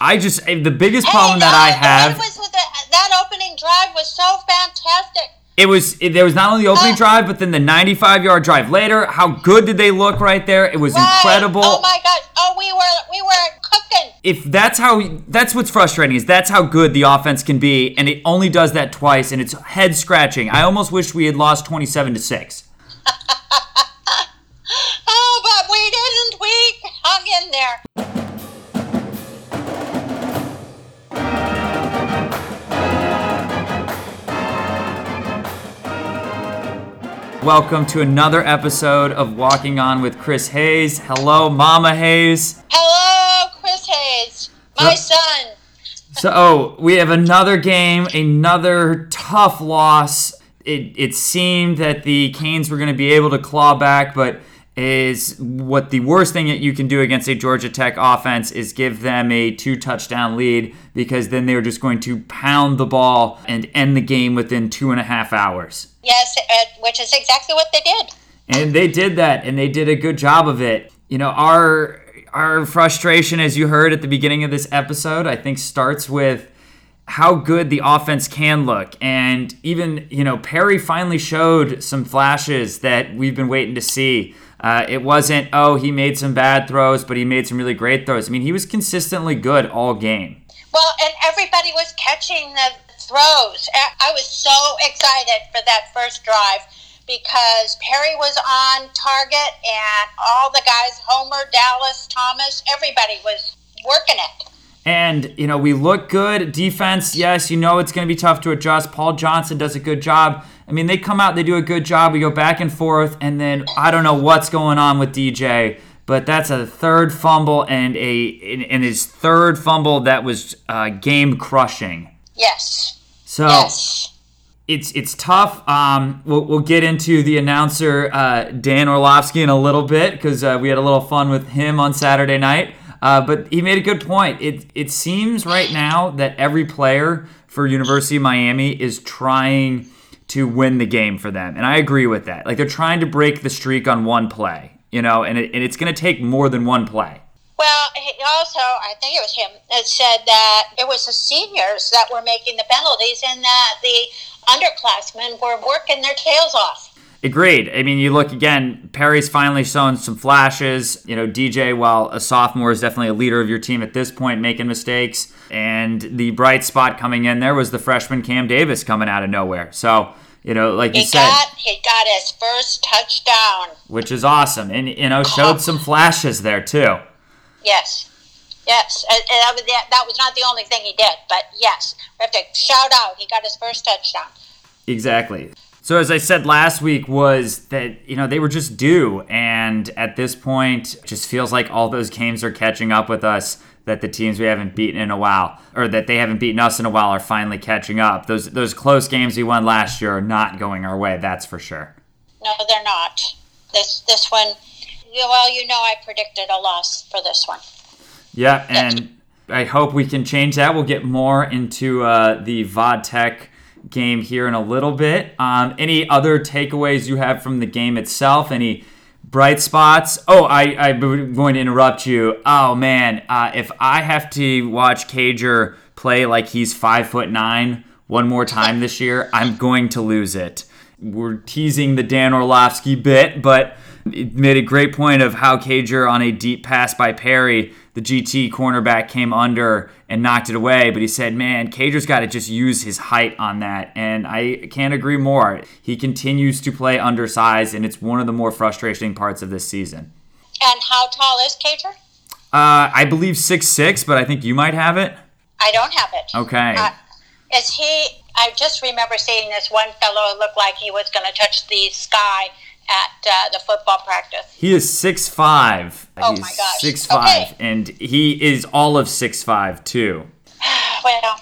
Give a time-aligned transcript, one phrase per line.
[0.00, 2.12] I just eh, the biggest problem that no, I have.
[2.12, 2.58] one was with the,
[2.90, 5.30] that opening drive was so fantastic.
[5.56, 6.96] It was it, there was not only the opening Oh.
[6.96, 9.06] drive, but then the 95 yard drive later.
[9.06, 10.66] How good did they look right there?
[10.66, 11.14] It was Right.
[11.24, 11.62] incredible.
[11.64, 12.20] Oh my gosh.
[12.36, 12.80] Oh, we were
[13.10, 14.12] we were cooking.
[14.22, 18.06] if that's how that's what's frustrating is that's how good the offense can be, and
[18.08, 20.50] it only does that twice, and it's head scratching.
[20.50, 22.64] I almost wish we had lost 27 to six.
[25.08, 26.40] Oh, but we didn't.
[26.40, 28.15] We hung in there.
[37.46, 40.98] Welcome to another episode of Walking On with Chris Hayes.
[40.98, 42.60] Hello, Mama Hayes.
[42.68, 45.52] Hello, Chris Hayes, my So- son.
[46.14, 50.34] So oh, we have another game, another tough loss.
[50.64, 54.40] It, it seemed that the Canes were going to be able to claw back, but
[54.76, 58.72] is what the worst thing that you can do against a Georgia Tech offense is
[58.72, 63.40] give them a two touchdown lead because then they're just going to pound the ball
[63.46, 65.94] and end the game within two and a half hours.
[66.06, 66.36] Yes,
[66.80, 68.14] which is exactly what they did.
[68.48, 70.92] And they did that, and they did a good job of it.
[71.08, 72.00] You know, our
[72.32, 76.50] our frustration, as you heard at the beginning of this episode, I think starts with
[77.08, 78.94] how good the offense can look.
[79.00, 84.34] And even, you know, Perry finally showed some flashes that we've been waiting to see.
[84.60, 88.06] Uh, it wasn't, oh, he made some bad throws, but he made some really great
[88.06, 88.28] throws.
[88.28, 90.42] I mean, he was consistently good all game.
[90.72, 92.70] Well, and everybody was catching the
[93.08, 93.68] throws.
[94.00, 96.60] I was so excited for that first drive
[97.06, 104.16] because Perry was on target and all the guys, Homer, Dallas, Thomas, everybody was working
[104.18, 104.50] it.
[104.84, 106.52] And, you know, we look good.
[106.52, 108.92] Defense, yes, you know it's going to be tough to adjust.
[108.92, 110.44] Paul Johnson does a good job.
[110.68, 112.12] I mean, they come out, they do a good job.
[112.12, 115.80] We go back and forth, and then I don't know what's going on with DJ,
[116.06, 121.36] but that's a third fumble and a and his third fumble that was uh, game
[121.36, 122.10] crushing.
[122.34, 122.95] Yes.
[123.36, 124.14] So Yes.
[124.66, 125.62] it's it's tough.
[125.68, 130.42] Um, we'll, we'll get into the announcer uh, Dan Orlovsky in a little bit because
[130.42, 132.74] uh, we had a little fun with him on Saturday night.
[133.02, 134.40] Uh, but he made a good point.
[134.40, 139.84] It it seems right now that every player for University of Miami is trying
[140.28, 142.46] to win the game for them, and I agree with that.
[142.46, 145.62] Like they're trying to break the streak on one play, you know, and it, and
[145.62, 147.20] it's going to take more than one play.
[147.58, 151.90] Well, he also, I think it was him that said that it was the seniors
[151.90, 154.06] that were making the penalties and that the
[154.48, 156.92] underclassmen were working their tails off.
[157.22, 157.70] Agreed.
[157.74, 161.02] I mean, you look again, Perry's finally shown some flashes.
[161.08, 164.10] You know, DJ, while a sophomore, is definitely a leader of your team at this
[164.10, 165.32] point, making mistakes.
[165.50, 169.30] And the bright spot coming in there was the freshman Cam Davis coming out of
[169.30, 169.72] nowhere.
[169.72, 170.12] So,
[170.44, 173.74] you know, like you He said, got he got his first touchdown.
[173.88, 174.70] which is awesome.
[174.70, 175.58] And, you know, showed oh.
[175.58, 176.98] some flashes there, too.
[177.66, 178.10] Yes.
[178.66, 181.44] Yes, and, and that, was, that that was not the only thing he did, but
[181.60, 183.16] yes, we have to shout out.
[183.16, 184.26] He got his first touchdown.
[184.88, 185.52] Exactly.
[185.82, 189.88] So as I said last week was that you know they were just due and
[189.90, 193.62] at this point it just feels like all those games are catching up with us
[193.84, 196.80] that the teams we haven't beaten in a while or that they haven't beaten us
[196.80, 198.26] in a while are finally catching up.
[198.26, 201.60] Those those close games we won last year are not going our way, that's for
[201.60, 201.94] sure.
[202.42, 203.20] No, they're not.
[203.72, 204.54] This this one,
[205.16, 207.60] well, you know, I predicted a loss for this one.
[208.34, 209.18] Yeah, and
[209.48, 210.74] I hope we can change that.
[210.74, 213.46] We'll get more into uh, the VaTech
[213.88, 215.34] game here in a little bit.
[215.38, 218.50] Um, any other takeaways you have from the game itself?
[218.50, 218.84] Any
[219.24, 220.18] bright spots?
[220.26, 222.40] Oh, I, I'm going to interrupt you.
[222.44, 223.22] Oh, man.
[223.28, 228.44] Uh, if I have to watch Cager play like he's five foot nine one more
[228.44, 230.64] time this year, I'm going to lose it.
[231.00, 233.76] We're teasing the Dan Orlovsky bit, but
[234.12, 238.00] it made a great point of how Cager on a deep pass by Perry, the
[238.00, 240.90] GT cornerback came under and knocked it away.
[240.90, 243.92] But he said, man, Cager's got to just use his height on that.
[243.94, 245.62] And I can't agree more.
[245.80, 249.66] He continues to play undersized, and it's one of the more frustrating parts of this
[249.66, 250.12] season.
[250.62, 251.94] And how tall is Cager?
[252.52, 255.12] Uh, I believe six six, but I think you might have it.
[255.60, 256.38] I don't have it.
[256.38, 256.74] Okay.
[256.76, 256.90] Uh,
[257.54, 258.22] is he?
[258.36, 261.88] I just remember seeing this one fellow look like he was going to touch the
[261.90, 262.48] sky
[262.88, 264.54] at uh, the football practice.
[264.56, 266.08] He is six five.
[266.16, 266.80] Oh He's my gosh.
[266.80, 267.56] Six five, Okay.
[267.60, 270.26] and he is all of six five too.
[271.04, 271.38] Well,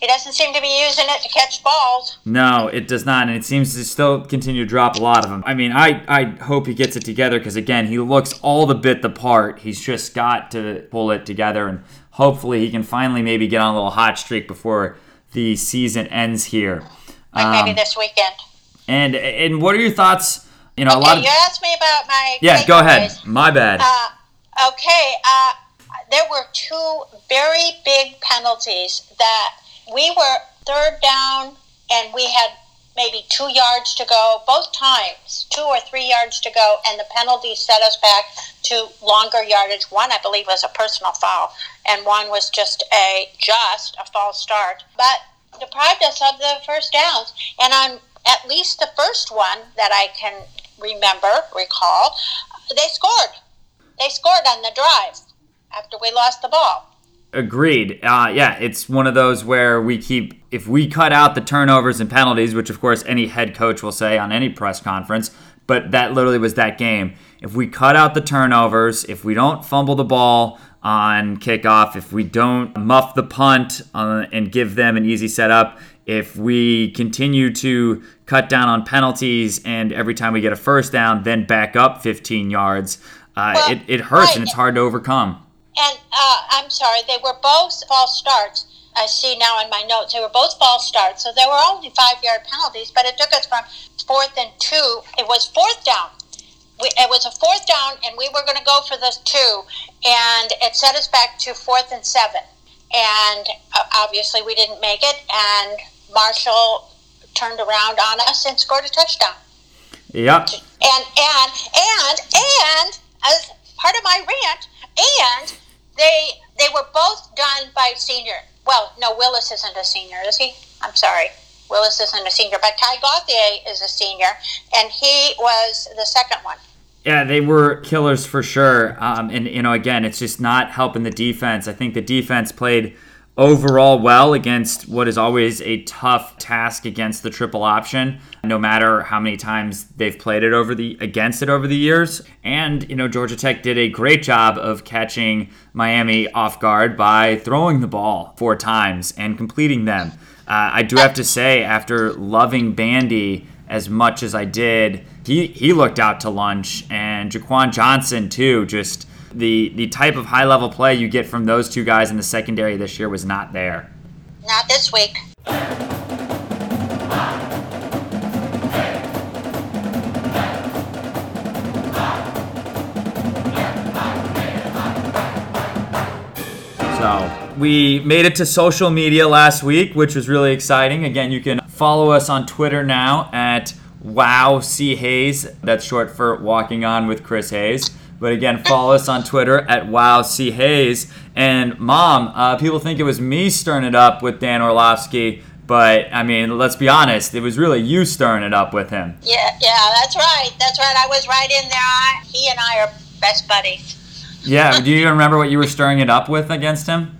[0.00, 2.18] he doesn't seem to be using it to catch balls.
[2.24, 5.30] No, it does not, and it seems to still continue to drop a lot of
[5.30, 5.42] them.
[5.46, 8.74] I mean, I, I hope he gets it together because again, he looks all the
[8.74, 9.60] bit the part.
[9.60, 11.82] He's just got to pull it together, and
[12.12, 14.96] hopefully, he can finally maybe get on a little hot streak before
[15.32, 16.82] the season ends here.
[17.34, 18.34] Like Um, maybe this weekend.
[18.88, 20.46] And and what are your thoughts?
[20.76, 22.38] You know, a lot Okay, of you asked me about my.
[22.40, 22.66] yeah.
[22.66, 23.12] Go ahead.
[23.26, 23.80] My bad.
[23.82, 25.52] Uh, okay, uh,
[26.10, 29.50] there were two very big penalties that
[29.92, 30.36] we were
[30.66, 31.54] third down
[31.90, 32.50] and we had
[32.96, 37.04] maybe two yards to go, both times, two or three yards to go, and the
[37.14, 38.24] penalty set us back
[38.64, 39.84] to longer yardage.
[39.90, 41.54] One, I believe, was a personal foul,
[41.88, 45.20] and one was just a just a false start, but
[45.60, 47.32] deprived us of the first downs.
[47.60, 50.42] And on at least the first one that I can
[50.80, 52.16] remember, recall,
[52.74, 53.36] they scored.
[53.98, 55.20] They scored on the drive
[55.76, 56.94] after we lost the ball.
[57.32, 58.00] Agreed.
[58.02, 62.00] Uh, yeah, it's one of those where we keep, if we cut out the turnovers
[62.00, 65.30] and penalties, which of course any head coach will say on any press conference,
[65.66, 67.14] but that literally was that game.
[67.42, 72.12] If we cut out the turnovers, if we don't fumble the ball on kickoff, if
[72.12, 75.78] we don't muff the punt uh, and give them an easy setup,
[76.08, 80.90] if we continue to cut down on penalties and every time we get a first
[80.90, 82.96] down, then back up 15 yards,
[83.36, 84.36] uh, well, it, it hurts right.
[84.36, 85.44] and it's hard to overcome.
[85.76, 88.88] And uh, I'm sorry, they were both false starts.
[88.96, 91.24] I see now in my notes, they were both false starts.
[91.24, 93.64] So there were only five yard penalties, but it took us from
[94.06, 95.00] fourth and two.
[95.18, 96.08] It was fourth down.
[96.80, 99.62] We, it was a fourth down, and we were going to go for the two,
[100.08, 102.40] and it set us back to fourth and seven.
[102.94, 103.46] And
[103.76, 105.78] uh, obviously, we didn't make it, and
[106.12, 106.90] Marshall
[107.34, 109.34] turned around on us and scored a touchdown.
[110.12, 110.48] Yep.
[110.82, 115.54] And and and and as part of my rant, and
[115.96, 118.40] they they were both done by senior.
[118.66, 120.52] Well, no, Willis isn't a senior, is he?
[120.82, 121.28] I'm sorry.
[121.70, 124.26] Willis isn't a senior, but Ty Gauthier is a senior,
[124.76, 126.56] and he was the second one.
[127.04, 128.96] Yeah, they were killers for sure.
[129.02, 131.68] Um, and, you know, again, it's just not helping the defense.
[131.68, 132.96] I think the defense played
[133.38, 139.02] overall well against what is always a tough task against the triple option no matter
[139.02, 142.22] how many times they've played it over the against it over the years.
[142.42, 147.36] And you know Georgia Tech did a great job of catching Miami off guard by
[147.36, 150.12] throwing the ball four times and completing them.
[150.46, 155.46] Uh, I do have to say after loving Bandy as much as I did he
[155.48, 156.84] he looked out to lunch.
[156.90, 161.44] And Jaquan Johnson too just the the type of high level play you get from
[161.44, 163.90] those two guys in the secondary this year was not there.
[164.46, 165.18] Not this week.
[176.98, 181.04] So we made it to social media last week, which was really exciting.
[181.04, 185.48] Again, you can follow us on Twitter now at Wow C Hayes.
[185.62, 187.90] That's short for Walking On with Chris Hayes.
[188.20, 191.12] But again, follow us on Twitter at Wow C Hayes.
[191.36, 196.06] And mom, uh, people think it was me stirring it up with Dan Orlovsky, but
[196.12, 199.16] I mean, let's be honest, it was really you stirring it up with him.
[199.22, 200.50] Yeah, yeah, that's right.
[200.58, 200.96] That's right.
[200.96, 202.22] I was right in there.
[202.24, 203.94] He and I are best buddies.
[204.42, 204.80] yeah.
[204.80, 207.16] Do you even remember what you were stirring it up with against him?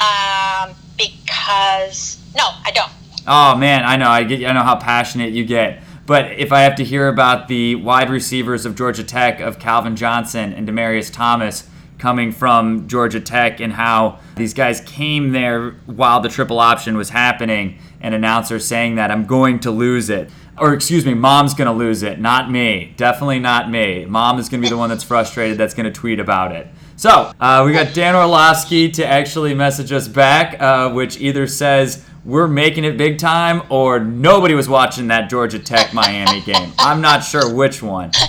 [0.00, 2.90] Um, because no, I don't.
[3.26, 4.08] Oh man, I know.
[4.08, 4.44] I get.
[4.48, 5.82] I know how passionate you get.
[6.06, 9.96] But if I have to hear about the wide receivers of Georgia Tech, of Calvin
[9.96, 11.68] Johnson and Demaryius Thomas
[11.98, 17.08] coming from Georgia Tech, and how these guys came there while the triple option was
[17.08, 20.30] happening, and announcers saying that I'm going to lose it.
[20.58, 22.94] Or excuse me, mom's going to lose it, not me.
[22.96, 24.04] Definitely not me.
[24.04, 26.68] Mom is going to be the one that's frustrated that's going to tweet about it.
[26.96, 32.04] So uh, we got Dan Orlovsky to actually message us back, uh, which either says,
[32.24, 36.72] we're making it big time or nobody was watching that Georgia Tech Miami game.
[36.78, 38.10] I'm not sure which one.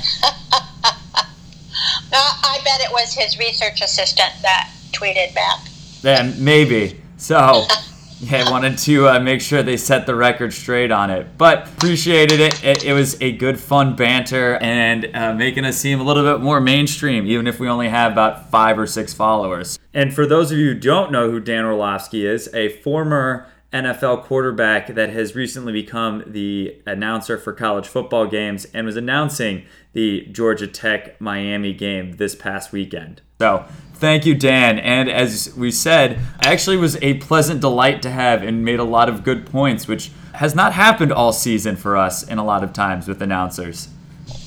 [2.13, 5.59] I bet it was his research assistant that tweeted back.
[6.01, 6.99] Then maybe.
[7.17, 7.65] So,
[8.19, 11.37] yeah, I wanted to uh, make sure they set the record straight on it.
[11.37, 12.63] But appreciated it.
[12.63, 16.41] It, it was a good, fun banter and uh, making us seem a little bit
[16.41, 19.77] more mainstream, even if we only have about five or six followers.
[19.93, 24.23] And for those of you who don't know who Dan Orlovsky is, a former NFL
[24.23, 30.21] quarterback that has recently become the announcer for college football games and was announcing the
[30.31, 33.21] Georgia Tech Miami game this past weekend.
[33.39, 34.79] So, thank you, Dan.
[34.79, 38.85] And as we said, I actually was a pleasant delight to have and made a
[38.85, 42.63] lot of good points, which has not happened all season for us in a lot
[42.63, 43.89] of times with announcers.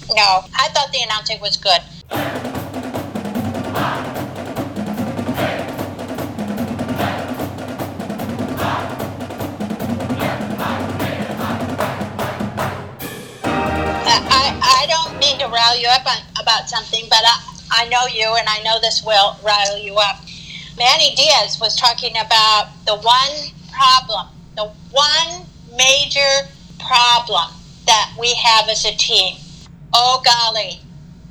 [0.08, 1.80] No, I thought the announcing was good.
[15.80, 19.36] You up on, about something, but I, I know you and I know this will
[19.42, 20.20] rile you up.
[20.78, 25.46] Manny Diaz was talking about the one problem, the one
[25.76, 27.52] major problem
[27.86, 29.36] that we have as a team.
[29.92, 30.80] Oh, golly,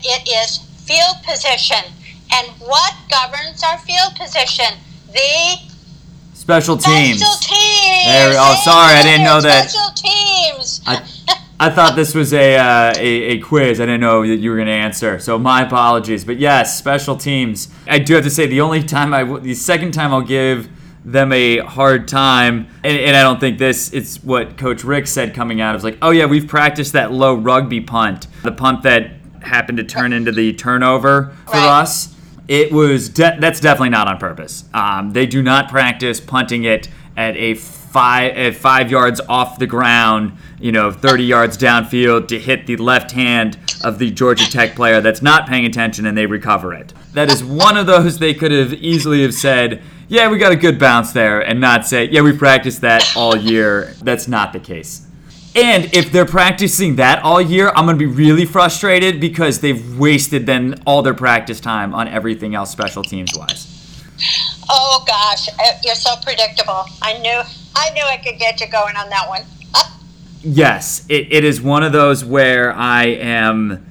[0.01, 1.93] it is field position.
[2.31, 4.77] And what governs our field position?
[5.11, 5.57] The
[6.33, 7.21] special teams.
[7.21, 8.05] Special teams.
[8.05, 9.69] There, oh, sorry, I didn't know that.
[9.69, 10.81] Special teams.
[10.85, 11.01] I,
[11.61, 13.81] I thought this was a, uh, a, a quiz.
[13.81, 15.19] I didn't know that you were going to answer.
[15.19, 16.23] So my apologies.
[16.23, 17.67] But yes, special teams.
[17.87, 20.69] I do have to say the only time I, the second time I'll give
[21.03, 23.91] them a hard time, and, and I don't think this.
[23.93, 25.71] It's what Coach Richt said coming out.
[25.71, 29.11] It was like, oh yeah, we've practiced that low rugby punt, the punt that
[29.41, 31.81] happened to turn into the turnover for Right.
[31.81, 32.15] us.
[32.47, 34.65] It was de- that's definitely not on purpose.
[34.73, 37.55] Um, they do not practice punting it at a
[37.89, 42.77] five at five yards off the ground, you know, 30 yards downfield to hit the
[42.77, 46.93] left hand of the Georgia Tech player that's not paying attention and they recover it.
[47.13, 50.55] That is one of those they could have easily have said, "Yeah, we got a
[50.55, 54.59] good bounce there," and not say, "Yeah, we practiced that all year." That's not the
[54.59, 55.01] case.
[55.55, 60.45] And if they're practicing that all year, I'm gonna be really frustrated because they've wasted
[60.45, 63.78] then all their practice time on everything else special teams wise.
[64.69, 66.85] Oh gosh, uh, you're so predictable.
[67.01, 67.41] I knew,
[67.75, 69.43] I knew I could get you going on that one.
[70.41, 73.85] Yes, it, it is one of those where I am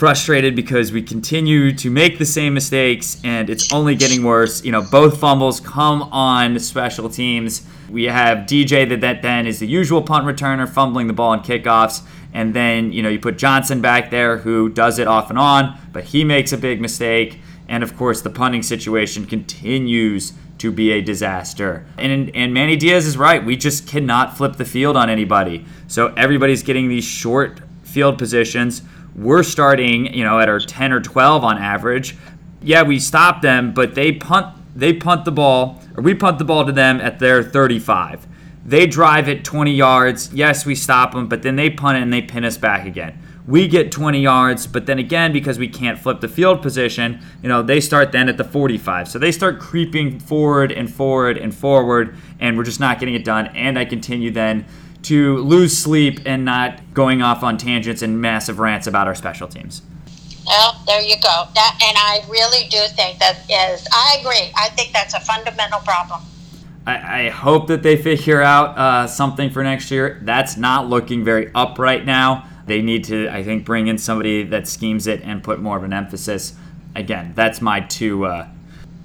[0.00, 4.64] frustrated because we continue to make the same mistakes and it's only getting worse.
[4.64, 7.66] You know, both fumbles come on special teams.
[7.90, 11.40] We have DJ that, that then is the usual punt returner fumbling the ball in
[11.40, 12.00] kickoffs.
[12.32, 15.78] And then, you know, you put Johnson back there who does it off and on,
[15.92, 17.38] but he makes a big mistake.
[17.70, 21.86] And of course, the punting situation continues to be a disaster.
[21.96, 23.42] And and Manny Diaz is right.
[23.42, 25.64] We just cannot flip the field on anybody.
[25.86, 28.82] So everybody's getting these short field positions.
[29.14, 32.16] We're starting, you know, at our 10 or 12 on average.
[32.60, 36.44] Yeah, we stop them, but they punt they punt the ball or we punt the
[36.44, 38.26] ball to them at their 35.
[38.66, 40.34] They drive it 20 yards.
[40.34, 43.16] Yes, we stop them, but then they punt it and they pin us back again.
[43.50, 47.48] We get 20 yards, but then again, because we can't flip the field position, you
[47.48, 49.08] know, they start then at the 45.
[49.08, 53.24] So they start creeping forward and forward and forward, and we're just not getting it
[53.24, 53.48] done.
[53.48, 54.66] And I continue then
[55.02, 59.48] to lose sleep and not going off on tangents and massive rants about our special
[59.48, 59.82] teams.
[60.46, 61.48] Well, there you go.
[61.54, 63.84] That, and I really do think that is.
[63.92, 64.52] I agree.
[64.56, 66.20] I think that's a fundamental problem.
[66.86, 70.20] I, I hope that they figure out uh, something for next year.
[70.22, 72.46] That's not looking very up right now.
[72.70, 75.82] They need to, I think, bring in somebody that schemes it and put more of
[75.82, 76.54] an emphasis.
[76.94, 78.46] Again, that's my two uh,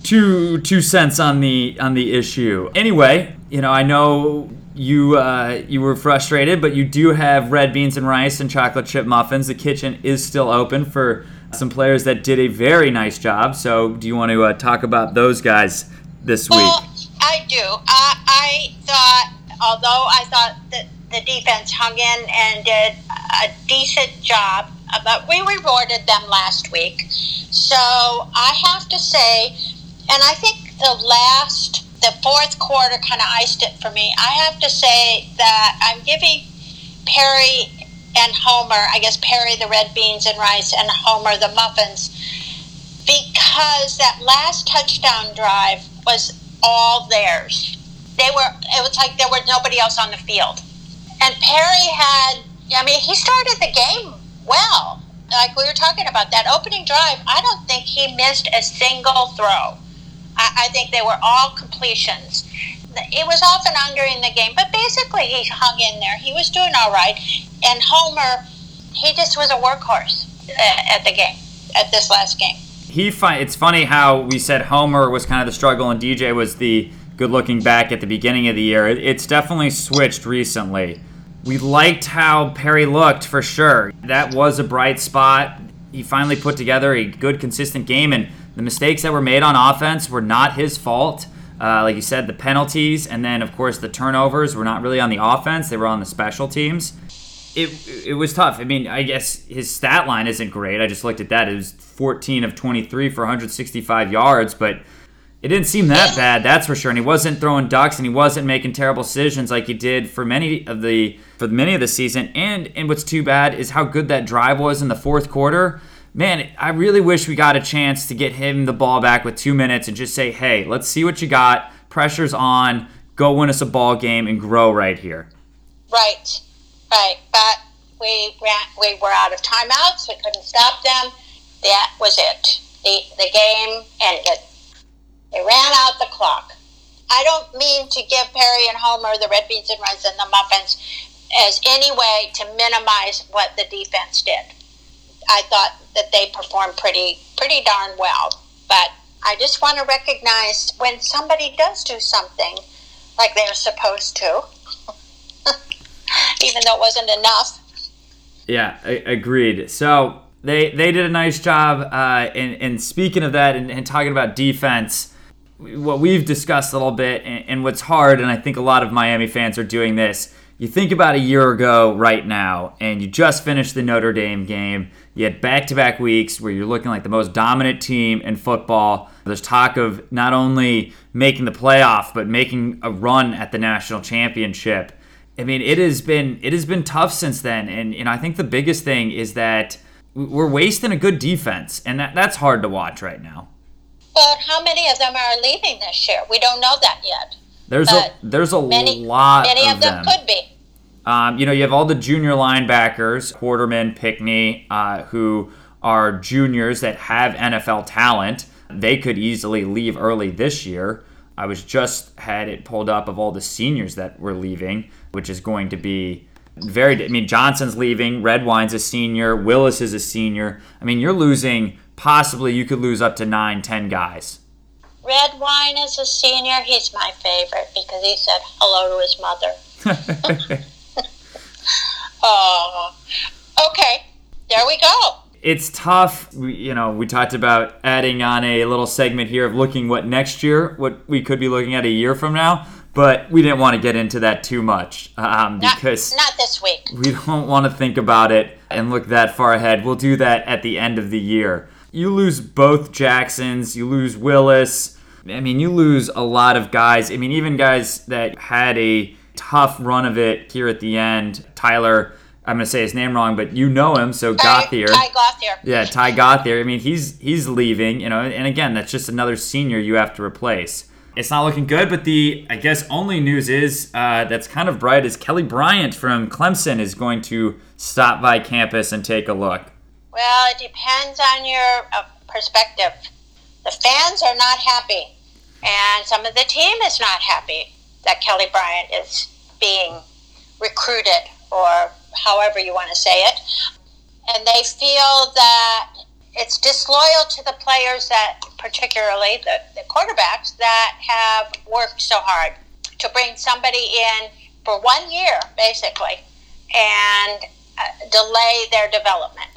[0.04, 2.70] two two cents on the on the issue.
[2.76, 7.74] Anyway, you know, I know you uh, you were frustrated, but you do have red
[7.74, 9.48] beans and rice and chocolate chip muffins.
[9.48, 13.56] The kitchen is still open for some players that did a very nice job.
[13.56, 15.90] So, do you want to uh, talk about those guys
[16.24, 16.60] this week?
[16.60, 16.88] Well,
[17.20, 17.64] I do.
[17.88, 23.05] I, I thought, although I thought that the defense hung in and did
[23.44, 27.08] a decent job, uh, but we rewarded them last week.
[27.10, 29.56] So I have to say,
[30.10, 34.14] and I think the last, the fourth quarter kind of iced it for me.
[34.18, 36.44] I have to say that I'm giving
[37.06, 37.72] Perry
[38.18, 42.10] and Homer, I guess Perry the red beans and rice and Homer the muffins,
[43.06, 47.78] because that last touchdown drive was all theirs.
[48.18, 50.62] They were it was like there was nobody else on the field.
[51.22, 54.14] And Perry had I mean, he started the game
[54.46, 55.02] well.
[55.32, 59.28] Like we were talking about that opening drive, I don't think he missed a single
[59.36, 59.78] throw.
[60.38, 62.50] I, I think they were all completions.
[62.98, 66.18] It was off and on during the game, but basically he hung in there.
[66.18, 67.20] He was doing all right.
[67.66, 68.46] And Homer,
[68.94, 70.26] he just was a workhorse
[70.90, 71.36] at the game,
[71.76, 72.56] at this last game.
[72.88, 76.34] he fi- it's funny how we said Homer was kind of the struggle and DJ
[76.34, 78.88] was the good looking back at the beginning of the year.
[78.88, 81.02] It's definitely switched recently.
[81.46, 83.94] We liked how Perry looked for sure.
[84.04, 85.62] That was a bright spot.
[85.92, 89.56] He finally put together a good, consistent game, and the mistakes that were made on
[89.56, 91.28] offense were not his fault.
[91.62, 95.00] Uh, like you said, the penalties, and then of course the turnovers were not really
[95.00, 96.94] on the offense; they were on the special teams
[97.56, 98.60] it it was tough.
[98.60, 100.82] I mean, I guess his stat line isn't great.
[100.82, 101.48] I just looked at that.
[101.48, 104.80] It was 14 of 23 for 165 yards, but
[105.42, 106.42] it didn't seem that bad.
[106.44, 106.90] That's for sure.
[106.90, 110.26] And he wasn't throwing ducks, and he wasn't making terrible decisions like he did for
[110.26, 112.32] many of the for many of the season.
[112.34, 115.82] And and what's too bad is how good that drive was in the fourth quarter.
[116.14, 119.36] Man, I really wish we got a chance to get him the ball back with
[119.36, 121.72] two minutes and just say, "Hey, let's see what you got.
[121.90, 122.88] Pressure's on.
[123.16, 125.30] Go win us a ball game and grow right here."
[125.92, 126.42] Right,
[126.92, 127.18] right.
[127.32, 127.60] But
[128.02, 130.08] we ran, we were out of timeouts.
[130.08, 131.12] We couldn't stop them.
[131.62, 132.62] That was it.
[132.84, 134.40] The the game ended.
[135.36, 136.54] They ran out the clock.
[137.12, 140.30] I don't mean to give Perry and Homer the red beans and rice and the
[140.32, 140.78] muffins
[141.48, 144.46] as any way to minimize what the defense did.
[145.28, 148.42] I thought that they performed pretty pretty darn well.
[148.70, 148.92] But
[149.24, 152.58] I just want to recognize when somebody does do something
[153.18, 154.44] like they're supposed to,
[156.44, 157.60] even though it wasn't enough.
[158.48, 159.70] Yeah, I- agreed.
[159.70, 161.92] So they they did a nice job.
[161.92, 165.15] Uh, and, and speaking of that, and, and, talking about defense,
[165.58, 168.84] what we've discussed a little bit, and, and what's hard, and I think a lot
[168.84, 170.34] of Miami fans are doing this.
[170.58, 174.46] You think about a year ago, right now, and you just finished the Notre Dame
[174.46, 174.90] game.
[175.14, 178.38] You had back to back weeks where you're looking like the most dominant team in
[178.38, 179.10] football.
[179.26, 184.00] There's talk of not only making the playoff, but making a run at the national
[184.00, 184.94] championship.
[185.38, 188.38] I mean, it has been it has been tough since then, and and I think
[188.38, 189.78] the biggest thing is that
[190.14, 193.50] we're wasting a good defense, and that that's hard to watch right now.
[194.16, 196.22] But how many of them are leaving this year?
[196.30, 197.36] We don't know that yet.
[197.68, 199.46] There's but a there's a many, lot.
[199.46, 200.54] Many of, of them, them, could be.
[201.06, 205.52] Um, you know, you have all the junior linebackers, Quarterman, Pinckney, uh, who
[205.84, 208.46] are juniors that have NFL talent.
[208.70, 211.04] They could easily leave early this year.
[211.38, 215.30] I was just had it pulled up of all the seniors that were leaving, which
[215.30, 217.04] is going to be very.
[217.04, 218.24] I mean, Johnson's leaving.
[218.24, 219.36] Redwine's a senior.
[219.36, 220.62] Willis is a senior.
[220.82, 221.78] I mean, you're losing.
[221.96, 224.40] Possibly, you could lose up to nine, ten guys.
[225.04, 226.62] Redwine is a senior.
[226.64, 230.64] He's my favorite because he said hello to his mother.
[232.24, 232.96] oh,
[233.70, 234.06] okay.
[234.50, 236.34] There we go it's tough.
[236.34, 240.08] We, you know, we talked about adding on a little segment here of looking what
[240.08, 243.60] next year, what we could be looking at a year from now, but we didn't
[243.60, 246.90] want to get into that too much um, because not, not this week.
[246.98, 249.86] We don't want to think about it and look that far ahead.
[249.86, 251.70] We'll do that at the end of the year.
[251.96, 253.76] You lose both Jacksons.
[253.76, 254.98] You lose Willis.
[255.28, 257.10] I mean, you lose a lot of guys.
[257.12, 261.46] I mean, even guys that had a tough run of it here at the end.
[261.56, 262.14] Tyler
[262.48, 264.88] I'm gonna say his name wrong, but you know him, so Gauthier.
[264.88, 265.56] Ty Gauthier.
[265.64, 266.60] Yeah, Ty Gauthier.
[266.60, 270.14] I mean, he's he's leaving, you know, and again, that's just another senior you have
[270.16, 270.90] to replace.
[271.16, 274.80] It's not looking good, but the I guess only news is uh, that's kind of
[274.80, 279.34] bright is Kelly Bryant from Clemson is going to stop by campus and take a
[279.34, 279.72] look.
[280.16, 282.94] Well, it depends on your uh, perspective.
[283.66, 285.12] The fans are not happy,
[285.62, 287.76] and some of the team is not happy
[288.06, 289.28] that Kelly Bryant is
[289.60, 290.00] being
[290.62, 293.42] recruited or however you want to say it.
[294.34, 295.90] And they feel that
[296.34, 302.54] it's disloyal to the players that, particularly the, the quarterbacks, that have worked so hard
[303.00, 304.30] to bring somebody in
[304.64, 306.24] for one year, basically,
[306.74, 307.44] and
[307.78, 309.50] uh, delay their development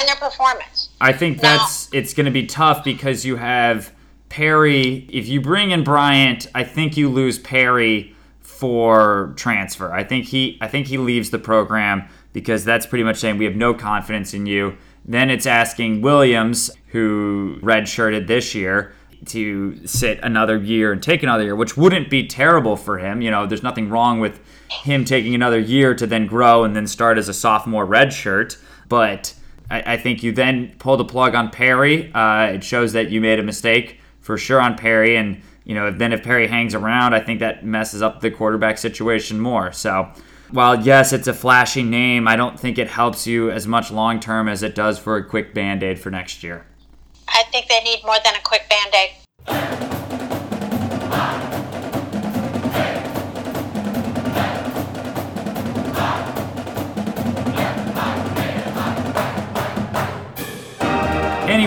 [0.00, 0.90] and their performance.
[1.00, 3.92] I think that's now, it's going to be tough because you have
[4.28, 5.06] Perry.
[5.10, 9.92] If you bring in Bryant, I think you lose Perry for transfer.
[9.92, 13.44] I think he I think he leaves the program because that's pretty much saying we
[13.44, 14.76] have no confidence in you.
[15.04, 18.94] Then it's asking Williams, who redshirted this year,
[19.26, 23.20] to sit another year and take another year, which wouldn't be terrible for him.
[23.20, 26.86] You know, there's nothing wrong with him taking another year to then grow and then
[26.86, 28.56] start as a sophomore redshirt.
[28.88, 29.34] But
[29.70, 32.12] I, I, think you then pull the plug on Perry.
[32.12, 35.16] Uh, it shows that you made a mistake for sure on Perry.
[35.16, 38.78] And you know, then if Perry hangs around, I think that messes up the quarterback
[38.78, 39.72] situation more.
[39.72, 40.10] So,
[40.50, 44.20] while yes, it's a flashy name, I don't think it helps you as much long
[44.20, 46.66] term as it does for a quick band aid for next year.
[47.28, 50.01] I think they need more than a quick band aid.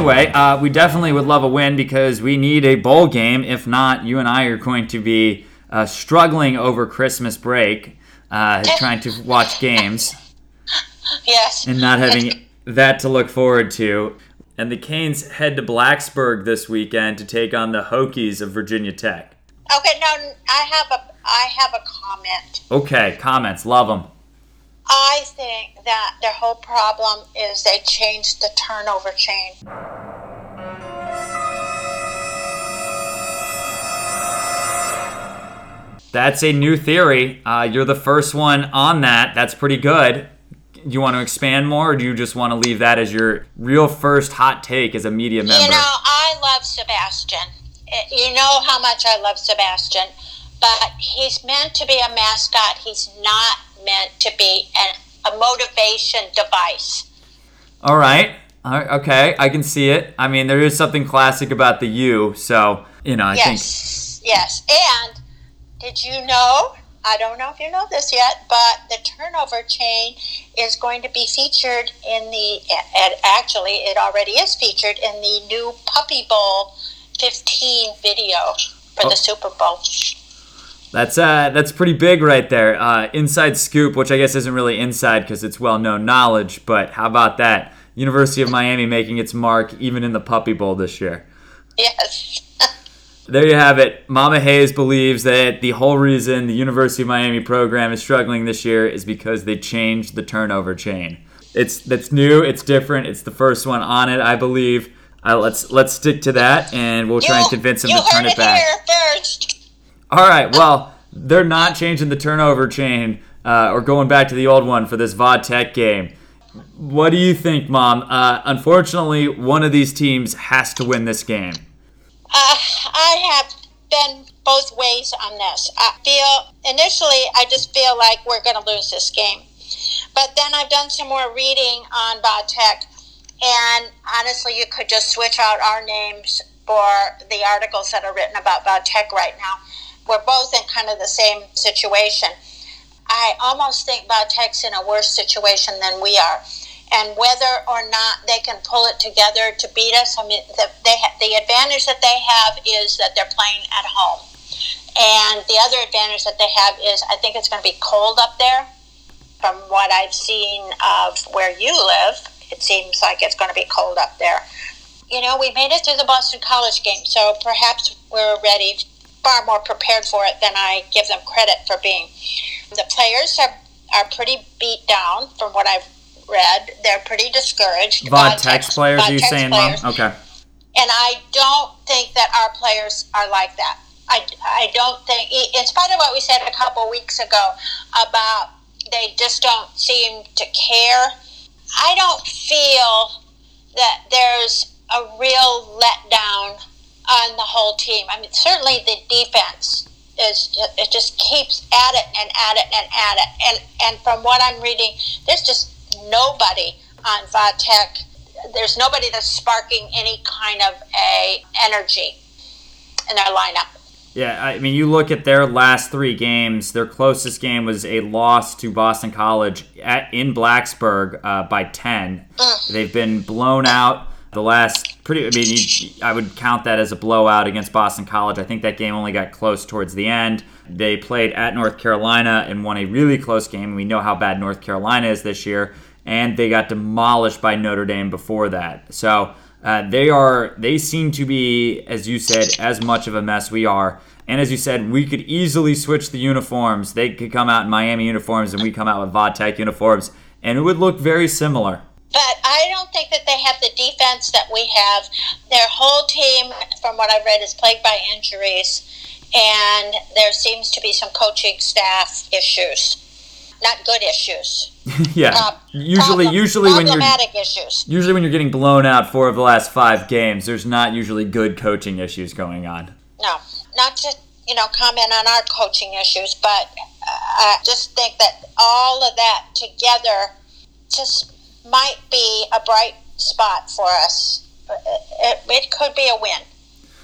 [0.09, 3.43] Anyway, uh, we definitely would love a win because we need a bowl game.
[3.43, 7.97] If not, you and I are going to be uh, struggling over Christmas break,
[8.29, 10.13] uh, trying to watch games.
[11.25, 11.65] Yes.
[11.67, 14.17] And not having that to look forward to.
[14.57, 18.91] And the Canes head to Blacksburg this weekend to take on the Hokies of Virginia
[18.91, 19.35] Tech.
[19.75, 20.15] Okay, now
[20.47, 22.61] I have a I have a comment.
[22.71, 24.11] Okay, comments, love them.
[24.87, 29.53] I think that their whole problem is they changed the turnover chain.
[36.11, 37.41] That's a new theory.
[37.45, 39.35] Uh, you're the first one on that.
[39.35, 40.29] That's pretty good.
[40.73, 43.11] Do you want to expand more, or do you just want to leave that as
[43.11, 45.61] your real first hot take as a media member?
[45.61, 47.49] You know, I love Sebastian.
[47.87, 50.07] Eh, you know how much I love Sebastian,
[50.61, 52.77] but he's meant to be a mascot.
[52.77, 54.95] He's not meant to be an,
[55.31, 57.09] a motivation device.
[57.81, 58.35] All right.
[58.65, 60.15] Okay, I can see it.
[60.17, 63.45] I mean, there is something classic about the U, so you know, I yes.
[63.45, 63.59] think.
[63.59, 64.21] Yes.
[64.25, 64.63] Yes.
[64.67, 65.21] And
[65.79, 66.75] did you know?
[67.07, 70.15] I don't know if you know this yet, but the turnover chain
[70.57, 72.59] is going to be featured in the,
[72.97, 76.73] and actually, it already is featured in the new Puppy Bowl
[77.19, 78.37] 15 video
[78.95, 79.09] for oh.
[79.09, 79.77] the Super Bowl.
[80.91, 82.79] That's uh, that's pretty big right there.
[82.79, 86.91] Uh, inside scoop, which I guess isn't really inside because it's well known knowledge, but
[86.91, 87.73] how about that?
[87.95, 91.25] University of Miami making its mark even in the Puppy Bowl this year.
[91.77, 92.41] Yes.
[93.27, 94.07] there you have it.
[94.09, 98.65] Mama Hayes believes that the whole reason the University of Miami program is struggling this
[98.65, 101.17] year is because they changed the turnover chain.
[101.53, 102.41] It's that's new.
[102.41, 103.07] It's different.
[103.07, 104.93] It's the first one on it, I believe.
[105.25, 108.33] Uh, let's let's stick to that, and we'll try and convince them to turn it,
[108.33, 109.64] it back.
[110.15, 110.49] All right.
[110.55, 114.85] Well, they're not changing the turnover chain uh, or going back to the old one
[114.85, 116.13] for this VaTech game.
[116.77, 118.03] What do you think, Mom?
[118.03, 121.55] Uh, unfortunately, one of these teams has to win this game.
[122.33, 122.55] Uh,
[122.93, 123.55] I have
[123.91, 125.69] been both ways on this.
[125.77, 129.41] I feel initially, I just feel like we're going to lose this game,
[130.15, 132.85] but then I've done some more reading on Tech,
[133.43, 136.87] and honestly, you could just switch out our names for
[137.29, 139.59] the articles that are written about Tech right now.
[140.07, 142.29] We're both in kind of the same situation.
[143.07, 146.41] I almost think VOD in a worse situation than we are.
[146.91, 150.69] And whether or not they can pull it together to beat us, I mean, the,
[150.83, 154.21] they ha- the advantage that they have is that they're playing at home.
[154.95, 158.19] And the other advantage that they have is I think it's going to be cold
[158.21, 158.65] up there.
[159.41, 162.15] From what I've seen of where you live,
[162.51, 164.39] it seems like it's going to be cold up there.
[165.09, 168.79] You know, we made it through the Boston College game, so perhaps we're ready,
[169.25, 172.07] far more prepared for it than I give them credit for being.
[172.69, 173.55] The players are,
[173.97, 175.87] are pretty beat down from what I've
[176.29, 176.69] read.
[176.83, 178.05] They're pretty discouraged.
[178.05, 179.81] VOD text players, are you saying, players.
[179.81, 179.93] Mom?
[179.93, 180.13] Okay.
[180.77, 183.79] And I don't think that our players are like that.
[184.07, 187.49] I, I don't think, in spite of what we said a couple weeks ago
[188.07, 188.49] about
[188.91, 191.07] they just don't seem to care,
[191.75, 193.23] I don't feel
[193.75, 196.61] that there's a real letdown
[197.09, 198.05] on the whole team.
[198.09, 199.89] I mean, certainly the defense
[200.19, 203.29] is it just keeps at it and at it and at it.
[203.47, 204.93] And and from what I'm reading,
[205.27, 205.71] there's just
[206.09, 207.97] nobody on Tech.
[208.53, 212.15] There's nobody that's sparking any kind of a energy
[213.09, 213.67] in their lineup.
[214.13, 216.71] Yeah, I mean, you look at their last three games.
[216.71, 222.25] Their closest game was a loss to Boston College at, in Blacksburg uh, by ten.
[222.37, 222.71] Mm.
[222.71, 225.25] They've been blown out the last pretty.
[225.25, 228.37] I mean, you, I would count that as a blowout against Boston College.
[228.37, 230.43] I think that game only got close towards the end.
[230.67, 233.75] They played at North Carolina and won a really close game.
[233.75, 235.73] We know how bad North Carolina is this year,
[236.05, 238.93] and they got demolished by Notre Dame before that.
[238.93, 240.55] So uh, they are.
[240.57, 244.01] They seem to be, as you said, as much of a mess we are.
[244.27, 246.93] And as you said, we could easily switch the uniforms.
[246.93, 250.57] They could come out in Miami uniforms, and we come out with VaTech uniforms, and
[250.57, 251.83] it would look very similar.
[252.11, 255.09] But I don't think that they have the defense that we have.
[255.49, 258.89] Their whole team, from what I've read, is plagued by injuries,
[259.35, 263.01] and there seems to be some coaching staff issues.
[263.61, 264.71] Not good issues.
[265.15, 265.31] yeah.
[265.33, 267.01] Uh, usually, problem, usually when you're
[267.39, 267.85] issues.
[267.87, 271.25] Usually, when you're getting blown out four of the last five games, there's not usually
[271.25, 272.93] good coaching issues going on.
[273.21, 273.37] No,
[273.75, 274.15] not to
[274.47, 279.15] you know comment on our coaching issues, but uh, I just think that all of
[279.15, 280.33] that together
[280.89, 281.34] just
[281.69, 284.47] might be a bright spot for us.
[284.69, 286.41] It, it could be a win.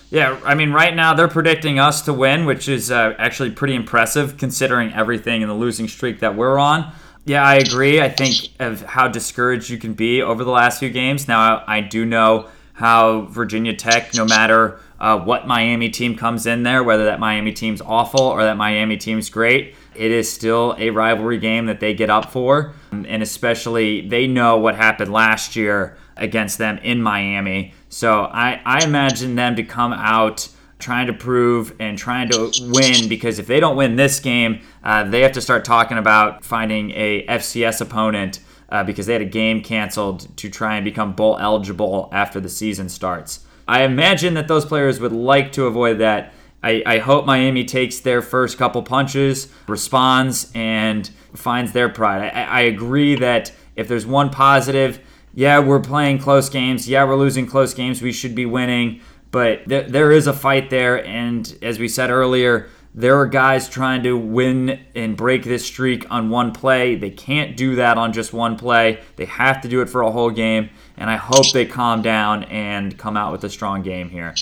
[0.09, 3.75] Yeah, I mean, right now they're predicting us to win, which is uh, actually pretty
[3.75, 6.91] impressive considering everything and the losing streak that we're on.
[7.23, 8.01] Yeah, I agree.
[8.01, 11.27] I think of how discouraged you can be over the last few games.
[11.27, 16.45] Now, I, I do know how Virginia Tech, no matter uh, what Miami team comes
[16.45, 20.75] in there, whether that Miami team's awful or that Miami team's great, it is still
[20.77, 22.75] a rivalry game that they get up for.
[22.91, 27.73] And especially, they know what happened last year against them in Miami.
[27.89, 33.09] So I, I imagine them to come out trying to prove and trying to win
[33.09, 36.91] because if they don't win this game, uh, they have to start talking about finding
[36.91, 41.39] a FCS opponent uh, because they had a game canceled to try and become bowl
[41.39, 43.45] eligible after the season starts.
[43.71, 47.99] I imagine that those players would like to avoid that I, I hope Miami takes
[47.99, 52.33] their first couple punches, responds, and finds their pride.
[52.33, 54.99] I, I agree that if there's one positive,
[55.33, 56.89] yeah, we're playing close games.
[56.89, 58.01] Yeah, we're losing close games.
[58.01, 58.99] We should be winning.
[59.31, 61.05] But there, there is a fight there.
[61.05, 66.05] And as we said earlier, there are guys trying to win and break this streak
[66.11, 66.95] on one play.
[66.95, 68.99] They can't do that on just one play.
[69.15, 70.69] They have to do it for a whole game.
[71.01, 74.35] And I hope they calm down and come out with a strong game here.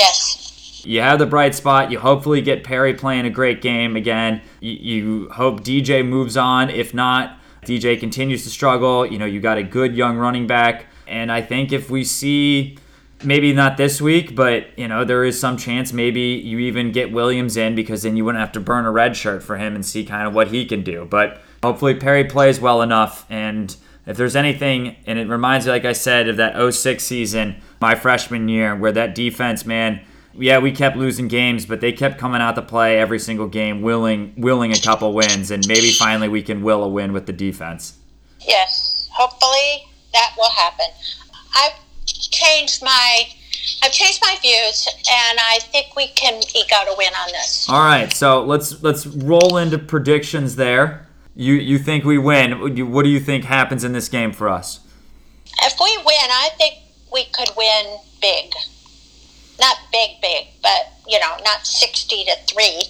[0.00, 0.82] Yes.
[0.84, 1.92] You have the bright spot.
[1.92, 4.42] You hopefully get Perry playing a great game again.
[4.58, 6.70] You, you hope DJ moves on.
[6.70, 9.06] If not, DJ continues to struggle.
[9.06, 10.86] You know, you got a good young running back.
[11.06, 12.78] And I think if we see
[13.22, 17.12] maybe not this week, but you know there is some chance maybe you even get
[17.12, 19.86] Williams in because then you wouldn't have to burn a red shirt for him and
[19.86, 21.06] see kind of what he can do.
[21.08, 25.84] But hopefully Perry plays well enough, and if there's anything, and it reminds me, like
[25.84, 30.00] I said, of that 06 season, my freshman year, where that defense, man.
[30.34, 33.82] Yeah, we kept losing games, but they kept coming out to play every single game,
[33.82, 37.34] willing willing a couple wins, and maybe finally we can will a win with the
[37.34, 37.98] defense.
[38.40, 40.86] Yes, hopefully that will happen.
[41.54, 41.74] I've
[42.06, 43.26] changed my
[43.82, 47.68] I've changed my views, and I think we can eke out a win on this.
[47.68, 51.06] All right, so let's let's roll into predictions there.
[51.34, 52.60] You you think we win?
[52.92, 54.80] What do you think happens in this game for us?
[55.62, 56.74] If we win, I think
[57.12, 58.52] we could win big.
[59.60, 62.82] Not big, big, but you know, not sixty to three.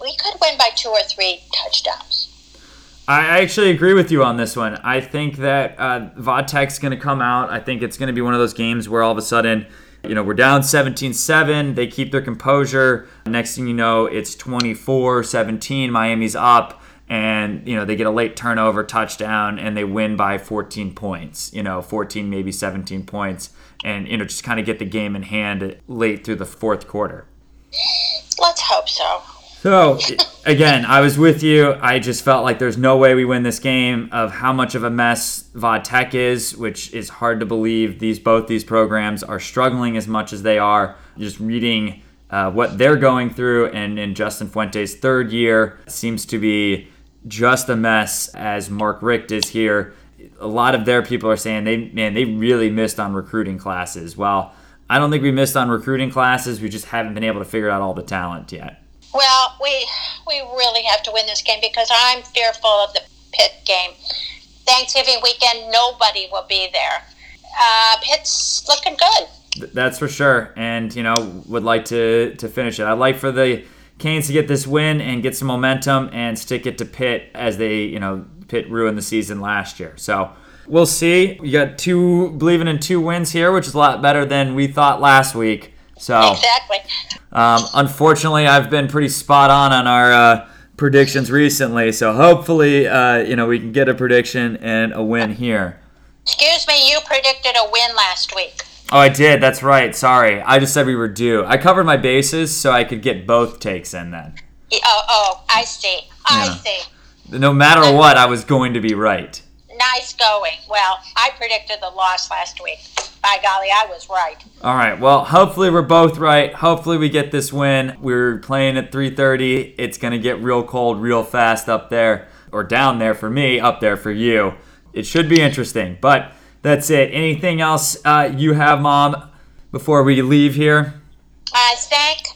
[0.00, 2.30] We could win by two or three touchdowns.
[3.08, 4.76] I actually agree with you on this one.
[4.84, 7.50] I think that uh, VaTech's going to come out.
[7.50, 9.66] I think it's going to be one of those games where all of a sudden,
[10.04, 11.74] you know, we're down 17 7.
[11.74, 13.08] They keep their composure.
[13.26, 15.90] Next thing you know, it's 24 17.
[15.90, 16.79] Miami's up,
[17.10, 21.52] and, you know, they get a late turnover touchdown and they win by 14 points,
[21.52, 23.50] you know, 14, maybe 17 points,
[23.84, 26.86] and, you know, just kind of get the game in hand late through the fourth
[26.86, 27.26] quarter.
[28.38, 29.22] Let's hope so.
[29.60, 29.98] So
[30.46, 31.74] again, I was with you.
[31.82, 34.84] I just felt like there's no way we win this game of how much of
[34.84, 37.98] a mess VaTech is, which is hard to believe.
[37.98, 40.96] These both these programs are struggling as much as they are.
[41.18, 46.38] Just reading uh, what they're going through, and in Justin Fuente's third year seems to
[46.38, 46.88] be
[47.26, 48.34] just a mess.
[48.34, 49.94] As Mark Richt is here,
[50.38, 54.16] a lot of their people are saying they man they really missed on recruiting classes.
[54.16, 54.54] Well,
[54.88, 56.60] I don't think we missed on recruiting classes.
[56.60, 58.82] We just haven't been able to figure out all the talent yet.
[59.14, 59.86] Well, we
[60.26, 63.02] we really have to win this game because I'm fearful of the
[63.32, 63.92] Pitt game.
[64.66, 67.02] Thanksgiving weekend, nobody will be there.
[67.60, 69.72] Uh, Pitt's looking good.
[69.74, 72.84] That's for sure, and you know would like to to finish it.
[72.84, 73.64] I'd like for the
[74.00, 77.58] Canes to get this win and get some momentum and stick it to Pitt as
[77.58, 79.92] they you know Pitt ruined the season last year.
[79.96, 80.32] So
[80.66, 81.38] we'll see.
[81.42, 84.66] You got two believing in two wins here, which is a lot better than we
[84.66, 85.74] thought last week.
[85.98, 86.78] So exactly.
[87.32, 93.18] Um, unfortunately, I've been pretty spot on on our uh, predictions recently, so hopefully, uh,
[93.18, 95.78] you know, we can get a prediction and a win here.
[96.22, 98.62] Excuse me, you predicted a win last week.
[98.92, 99.40] Oh, I did.
[99.40, 99.94] That's right.
[99.94, 101.44] Sorry, I just said we were due.
[101.44, 104.34] I covered my bases so I could get both takes in then.
[104.72, 106.00] Oh, oh, I see.
[106.26, 106.54] I yeah.
[106.54, 107.38] see.
[107.38, 109.40] No matter what, I was going to be right.
[109.68, 110.58] Nice going.
[110.68, 112.80] Well, I predicted the loss last week
[113.22, 114.42] by golly, I was right.
[114.62, 114.98] All right.
[114.98, 116.52] Well, hopefully we're both right.
[116.54, 117.96] Hopefully we get this win.
[118.00, 119.74] We're playing at 3:30.
[119.78, 123.60] It's going to get real cold real fast up there or down there for me,
[123.60, 124.54] up there for you.
[124.92, 125.98] It should be interesting.
[126.00, 127.10] But that's it.
[127.12, 129.30] Anything else uh, you have, Mom,
[129.72, 130.94] before we leave here?
[131.52, 132.28] I thank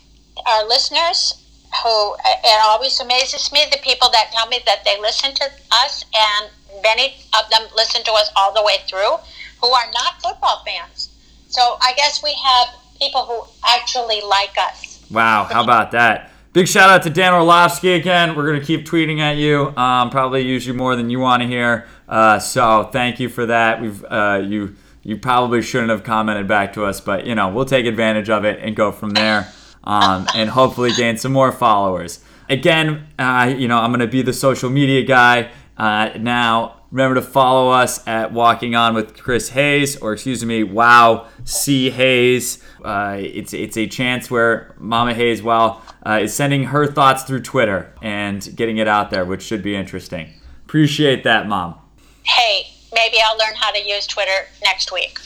[0.46, 1.40] our listeners
[1.82, 6.04] who it always amazes me the people that tell me that they listen to us
[6.14, 6.50] and
[6.82, 9.16] many of them listen to us all the way through
[9.60, 11.10] who are not football fans.
[11.48, 15.04] So I guess we have people who actually like us.
[15.10, 16.30] Wow, how about that?
[16.52, 18.37] Big shout out to Dan Orlovsky again.
[18.37, 19.76] We're going to keep tweeting at you.
[19.76, 21.87] Um, probably use you more than you want to hear.
[22.14, 23.83] Uh, so thank you for that.
[23.83, 27.64] We've uh, you you probably shouldn't have commented back to us, but you know we'll
[27.64, 32.24] take advantage of it and go from there, um, and hopefully gain some more followers.
[32.48, 36.83] Again, uh, you know I'm going to be the social media guy uh, now.
[36.92, 41.90] Remember to follow us at Walking On with Chris Hayes, or excuse me, Wow C
[41.90, 42.62] Hayes.
[42.85, 47.40] Uh, it's it's a chance where Mama Hayes, well, uh, is sending her thoughts through
[47.40, 50.33] Twitter and getting it out there, which should be interesting.
[50.64, 51.81] Appreciate that, Mom.
[52.24, 55.18] Hey, maybe I'll learn how to use Twitter next week.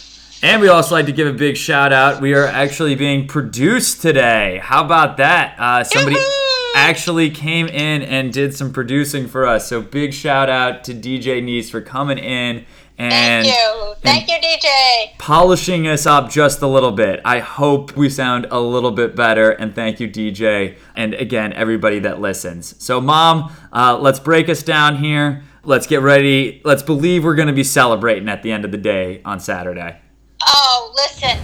[0.43, 2.21] And we also like to give a big shout out.
[2.21, 4.61] We are actually being produced today.
[4.63, 5.59] How about that?
[5.59, 6.17] Uh, somebody.
[6.17, 6.49] Yoo-hoo!
[6.75, 9.69] actually came in and did some producing for us.
[9.69, 12.67] So big shout out to DJ Nice for coming in
[12.99, 17.21] and thank you, thank you, DJ, polishing us up just a little bit.
[17.25, 22.01] I hope we sound a little bit better, and thank you, DJ, and again everybody
[22.01, 22.75] that listens.
[22.83, 25.45] So, Mom, uh, let's break us down here.
[25.69, 26.63] Let's get ready.
[26.65, 29.99] Let's believe we're going to be celebrating at the end of the day on Saturday.
[30.47, 31.39] Oh, listen.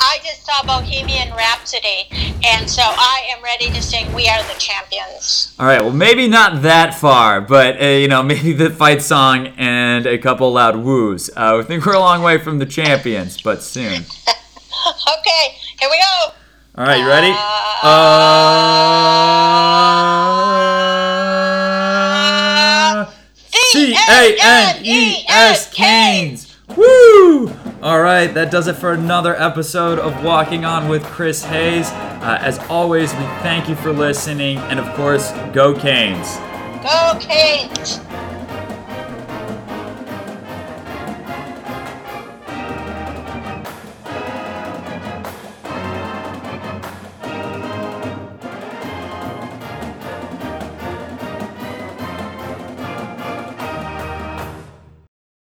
[0.00, 2.08] I just saw Bohemian Rhapsody,
[2.42, 6.26] and so I am ready to sing "We Are the Champions." All right, well, maybe
[6.26, 10.76] not that far, but uh, you know, maybe the fight song and a couple loud
[10.76, 11.28] woos.
[11.36, 13.92] Uh, I think we're a long way from the champions, but soon.
[13.92, 14.06] okay,
[15.78, 16.32] here we go.
[16.76, 17.34] All right, you ready?
[17.82, 19.00] Uh,
[24.10, 26.56] C A N E S Canes.
[26.76, 27.48] Woo!
[27.80, 31.88] All right, that does it for another episode of Walking On with Chris Hayes.
[31.90, 36.38] Uh, as always, we thank you for listening, and of course, go Canes.
[36.82, 38.00] Go Canes!